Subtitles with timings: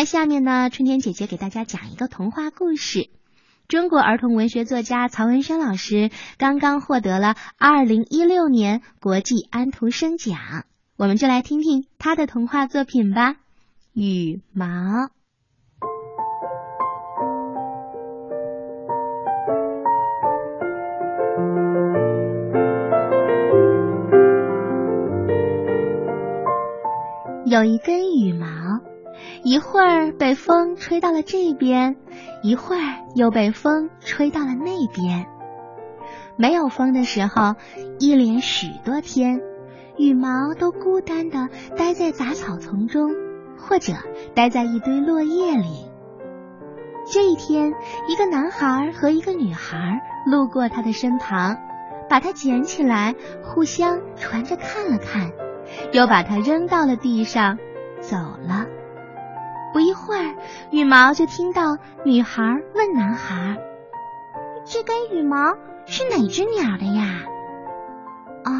[0.00, 3.10] 那下面呢，春天姐姐给大家讲一个童话故事。
[3.68, 10.38] 中国儿童文学作家曹文轩老师刚刚获得了二零一六年国际安徒生奖，
[10.96, 13.36] 我们就来听听他的童话作品吧。
[13.92, 15.10] 羽毛。
[27.44, 28.09] 有一根，
[29.42, 31.96] 一会儿被风吹到了这边，
[32.42, 32.80] 一会儿
[33.14, 35.26] 又被风吹到了那边。
[36.36, 37.54] 没有风的时候，
[37.98, 39.40] 一连许多天，
[39.96, 43.10] 羽毛都孤单的待在杂草丛中，
[43.58, 43.94] 或者
[44.34, 45.86] 待在一堆落叶里。
[47.10, 47.72] 这一天，
[48.08, 51.56] 一个男孩和一个女孩路过他的身旁，
[52.08, 55.32] 把他捡起来，互相传着看了看。
[55.92, 57.58] 又把它扔到了地上，
[58.00, 58.59] 走了。
[59.72, 60.34] 不一会儿，
[60.70, 63.58] 羽毛就听到女孩问男孩
[64.66, 67.24] ：“这根羽毛是哪只鸟的呀
[68.44, 68.52] ？”“啊，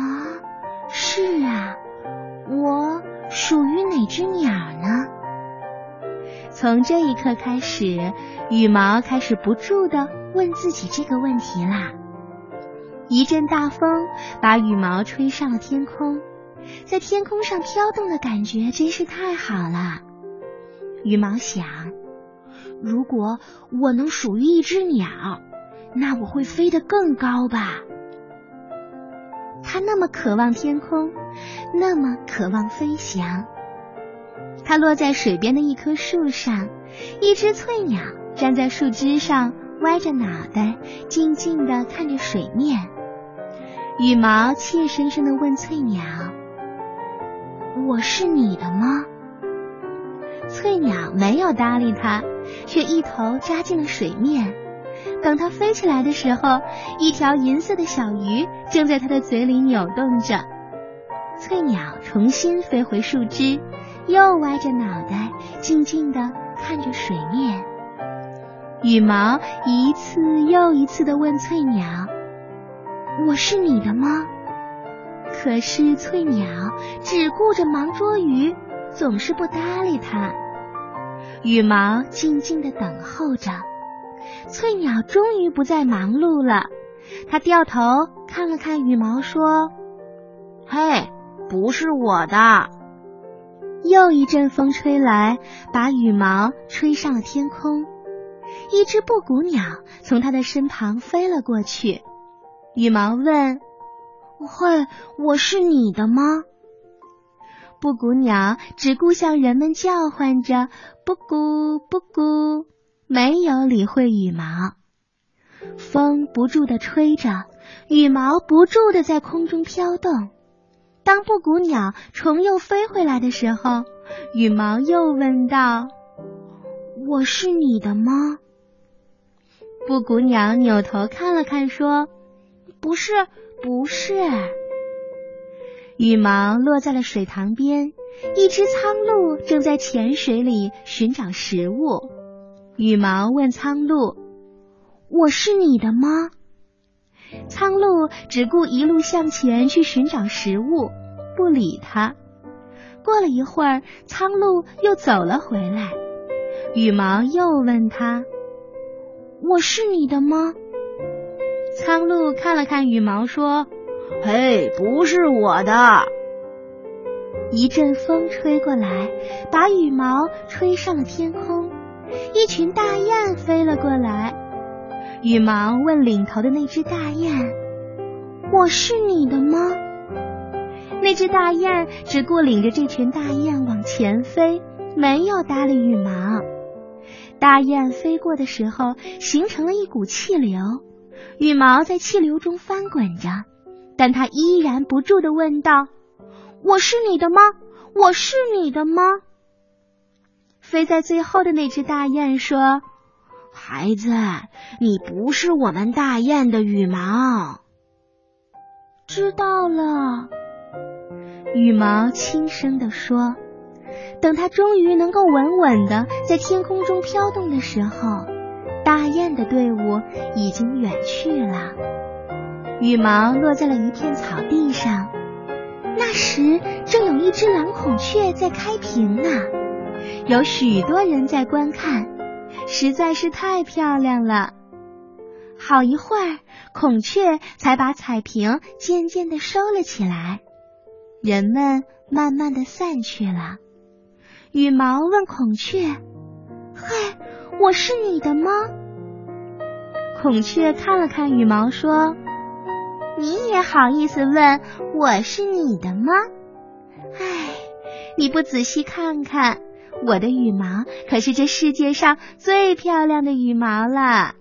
[0.88, 1.76] 是啊，
[2.48, 5.06] 我属于哪只鸟呢？”
[6.50, 8.12] 从这一刻开始，
[8.50, 11.92] 羽毛开始不住的问自己这个问题啦。
[13.08, 14.06] 一阵大风
[14.40, 16.20] 把羽毛吹上了天空。
[16.84, 20.02] 在天空上飘动的感觉真是太好了。
[21.04, 21.64] 羽毛想，
[22.82, 23.38] 如果
[23.80, 25.08] 我能属于一只鸟，
[25.94, 27.80] 那我会飞得更高吧。
[29.62, 31.10] 它那么渴望天空，
[31.74, 33.44] 那么渴望飞翔。
[34.64, 36.68] 它落在水边的一棵树上，
[37.20, 38.00] 一只翠鸟
[38.34, 42.78] 站在树枝上，歪着脑袋，静静的看着水面。
[43.98, 46.02] 羽毛怯生生的问翠鸟。
[47.86, 49.04] 我是你的吗？
[50.50, 52.22] 翠鸟没有搭理它，
[52.66, 54.52] 却一头扎进了水面。
[55.22, 56.60] 等它飞起来的时候，
[56.98, 60.40] 一条银色的小鱼正在它的嘴里扭动着。
[61.38, 63.60] 翠鸟重新飞回树枝，
[64.08, 65.30] 又歪着脑袋，
[65.60, 66.20] 静静的
[66.58, 67.64] 看着水面。
[68.82, 71.86] 羽毛一次又一次的问翠鸟
[73.26, 74.26] ：“我是你的吗？”
[75.32, 76.46] 可是翠鸟
[77.02, 78.54] 只顾着忙捉鱼，
[78.90, 80.34] 总是不搭理它。
[81.42, 83.50] 羽毛静静的等候着。
[84.48, 86.66] 翠鸟终于不再忙碌了，
[87.28, 89.70] 它掉头看了看羽毛，说
[90.66, 91.08] ：“嘿，
[91.48, 92.70] 不是我的。”
[93.82, 95.38] 又一阵风吹来，
[95.72, 97.86] 把羽毛吹上了天空。
[98.72, 99.62] 一只布谷鸟
[100.02, 102.02] 从它的身旁飞了过去。
[102.74, 103.60] 羽毛问。
[104.38, 104.86] 会，
[105.18, 106.44] 我是你的吗？
[107.80, 110.68] 布谷鸟只顾向人们叫唤着
[111.06, 112.66] “布谷布谷”，
[113.08, 114.44] 没有理会羽毛。
[115.78, 117.46] 风不住的吹着，
[117.88, 120.30] 羽毛不住的在空中飘动。
[121.04, 123.84] 当布谷鸟重又飞回来的时候，
[124.34, 125.88] 羽毛又问道
[127.08, 128.38] ：“我是你的吗？”
[129.88, 132.08] 布谷鸟扭头看了看，说
[132.80, 133.12] ：“不是。”
[133.62, 134.14] 不是，
[136.00, 137.92] 羽毛落在了水塘边。
[138.34, 142.08] 一只苍鹭正在浅水里寻找食物。
[142.76, 144.16] 羽毛问苍鹭
[145.12, 146.30] ：“我是你的吗？”
[147.48, 150.90] 苍鹭只顾一路向前去寻找食物，
[151.36, 152.14] 不理它。
[153.04, 155.92] 过了一会儿，苍鹭又走了回来。
[156.74, 158.24] 羽毛又问他
[159.44, 160.54] ：“我是你的吗？”
[161.78, 163.66] 苍鹭看了看羽毛，说
[164.22, 165.72] ：“嘿，不是我的。”
[167.52, 169.08] 一阵风吹过来，
[169.50, 171.70] 把羽毛吹上了天空。
[172.34, 174.36] 一群大雁飞了过来。
[175.22, 177.52] 羽毛问领头的那只大雁
[178.52, 179.70] ：“我是你的吗？”
[181.02, 184.60] 那只大雁只顾领着这群大雁往前飞，
[184.96, 186.40] 没有搭理羽毛。
[187.38, 190.60] 大雁飞过的时候，形成了一股气流。
[191.38, 193.28] 羽毛在气流中翻滚着，
[194.00, 195.86] 但他依然不住的问道
[196.64, 197.42] ：“我是你的吗？
[197.94, 199.02] 我是你的吗？”
[200.58, 202.80] 飞在最后的那只大雁说
[203.52, 204.08] ：“孩子，
[204.80, 207.60] 你不是我们大雁的羽毛。”
[209.06, 210.30] 知道了，
[211.54, 213.36] 羽毛轻声的说。
[214.22, 218.24] 等它终于能够稳稳的在天空中飘动的时候。
[218.82, 220.00] 大雁的队伍
[220.36, 221.74] 已经远去了，
[222.80, 225.08] 羽毛落在了一片草地上。
[225.98, 229.28] 那时正有一只蓝孔雀在开屏呢，
[230.26, 232.08] 有许多人在观看，
[232.66, 234.54] 实在是太漂亮了。
[235.58, 236.38] 好一会儿，
[236.72, 240.40] 孔雀才把彩屏渐渐的收了起来，
[241.22, 243.56] 人们慢慢的散去了。
[244.52, 245.80] 羽毛问孔雀
[246.74, 246.96] ：“嘿，
[247.60, 248.50] 我是你的吗？”
[250.22, 252.16] 孔雀看了看羽毛，说
[253.20, 254.60] ：“你也好意思问
[254.94, 256.12] 我是你的吗？
[257.18, 257.50] 唉，
[258.16, 259.60] 你不仔细看看，
[260.06, 264.34] 我的羽毛可是这世界上最漂亮的羽毛了。”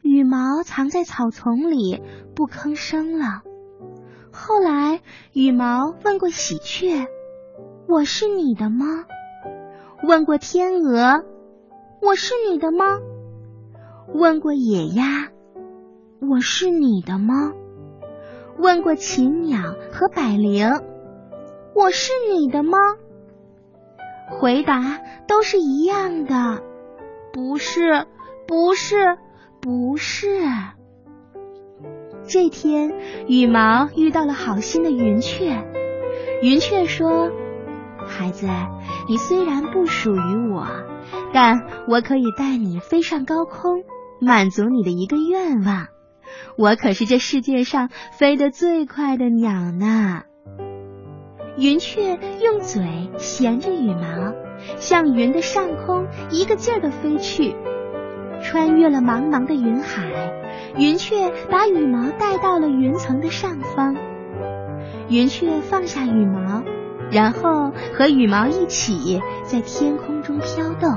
[0.00, 2.02] 羽毛藏在草丛里，
[2.34, 3.42] 不吭声了。
[4.32, 5.00] 后来，
[5.34, 7.06] 羽毛问过喜鹊
[7.86, 9.04] ：“我是你的吗？”
[10.02, 11.22] 问过天鹅
[12.00, 12.98] ：“我是你的吗？”
[14.14, 15.28] 问过野鸭
[16.30, 17.52] ：“我是你的吗？”
[18.58, 20.68] 问过禽鸟和百灵
[21.74, 22.78] ：“我是你的吗？”
[24.30, 26.62] 回答都是一样的
[27.32, 28.06] ：“不是，
[28.46, 29.18] 不是。”
[29.62, 30.40] 不是。
[32.24, 32.92] 这天，
[33.28, 35.64] 羽毛遇到了好心的云雀。
[36.42, 37.30] 云雀说
[38.04, 38.48] ：“孩子，
[39.08, 40.66] 你虽然不属于我，
[41.32, 43.84] 但我可以带你飞上高空，
[44.20, 45.86] 满足你的一个愿望。
[46.56, 47.88] 我可是这世界上
[48.18, 50.22] 飞得最快的鸟呢。”
[51.58, 54.32] 云雀用嘴衔着羽毛，
[54.78, 57.54] 向云的上空一个劲儿地飞去。
[58.40, 60.32] 穿越了茫茫的云海，
[60.76, 63.94] 云雀把羽毛带到了云层的上方。
[65.08, 66.64] 云雀放下羽毛，
[67.10, 70.90] 然后和羽毛一起在天空中飘动。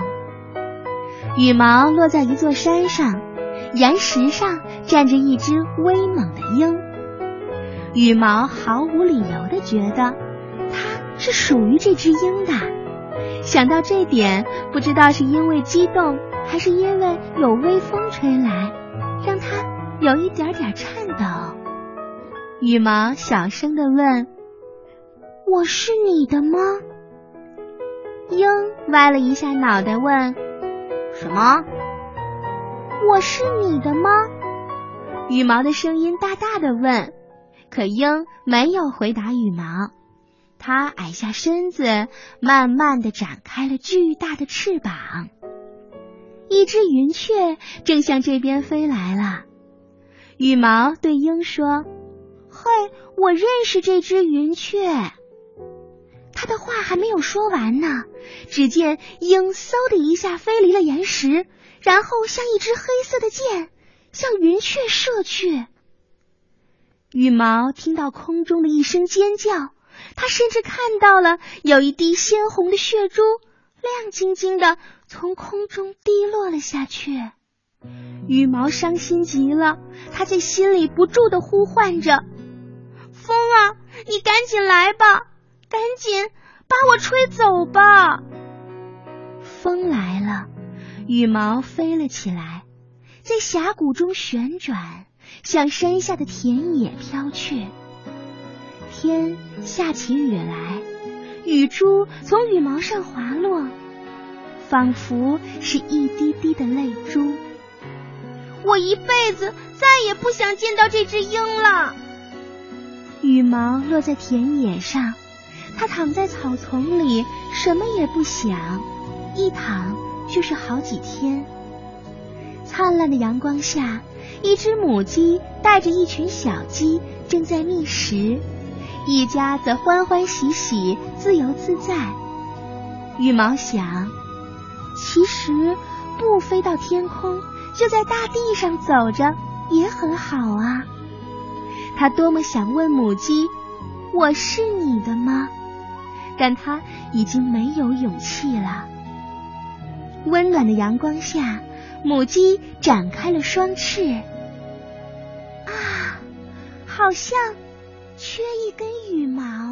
[1.38, 3.22] 羽毛落在一座山上，
[3.76, 6.76] 岩石上站着一只威猛的鹰。
[7.94, 10.14] 羽毛毫无理由的觉得
[10.72, 12.54] 它是属于这只鹰的。
[13.44, 16.18] 想到这点，不知道是因为激动。
[16.48, 18.72] 还是因为有微风吹来，
[19.26, 19.66] 让它
[20.00, 21.58] 有一点点颤抖。
[22.62, 24.28] 羽毛小声的问
[25.52, 26.60] ：“我是你的吗？”
[28.30, 28.48] 鹰
[28.90, 30.36] 歪了一下脑袋问
[31.20, 31.64] ：“什么
[33.10, 34.10] ？”“我是你的吗？”
[35.30, 37.14] 羽毛的声音大大的问。
[37.70, 39.92] 可鹰没有回答羽毛，
[40.60, 42.08] 它矮下身子，
[42.40, 44.94] 慢慢的展开了巨大的翅膀。
[46.48, 49.44] 一只云雀正向这边飞来了，
[50.38, 51.84] 羽毛对鹰说
[52.50, 52.72] ：“嘿，
[53.18, 54.88] 我认识这只云雀。”
[56.66, 58.04] 话还没有说完呢，
[58.50, 61.46] 只见鹰嗖的一下飞离了岩石，
[61.82, 63.70] 然后像一支黑色的箭
[64.12, 65.66] 向云雀射去。
[67.12, 69.70] 羽毛听到空中的一声尖叫，
[70.16, 73.22] 它甚至看到了有一滴鲜红的血珠。
[73.82, 77.12] 亮晶晶的从空中滴落了下去，
[78.28, 79.78] 羽毛伤心极了，
[80.12, 82.24] 他在心里不住的呼唤着
[83.14, 83.78] ：“风啊，
[84.08, 85.28] 你赶紧来吧，
[85.70, 86.26] 赶紧
[86.68, 88.22] 把我吹走吧！”
[89.42, 90.48] 风来了，
[91.08, 92.64] 羽毛飞了起来，
[93.22, 95.06] 在峡谷中旋转，
[95.44, 97.68] 向山下的田野飘去。
[98.92, 100.82] 天下起雨来。
[101.46, 103.68] 雨珠从羽毛上滑落，
[104.68, 107.36] 仿佛是一滴滴的泪珠。
[108.64, 111.94] 我一辈子再也不想见到这只鹰了。
[113.22, 115.14] 羽毛落在田野上，
[115.78, 118.82] 它躺在草丛里，什么也不想，
[119.36, 119.96] 一躺
[120.30, 121.46] 就是好几天。
[122.66, 124.02] 灿烂的阳光下，
[124.42, 128.40] 一只母鸡带着一群小鸡正在觅食。
[129.08, 131.96] 一家则欢欢喜喜、自由自在。
[133.20, 134.08] 羽毛想，
[134.98, 135.78] 其实
[136.18, 137.40] 不飞到天空，
[137.78, 139.36] 就在大地上走着
[139.70, 140.84] 也很好啊。
[141.98, 143.48] 他多么想问母鸡
[144.12, 145.48] ：“我是你的吗？”
[146.38, 148.86] 但他已经没有勇气了。
[150.26, 151.60] 温暖的阳光下，
[152.04, 154.14] 母鸡展开了双翅。
[155.66, 156.20] 啊，
[156.86, 157.38] 好像。
[158.18, 159.65] 缺一根羽毛！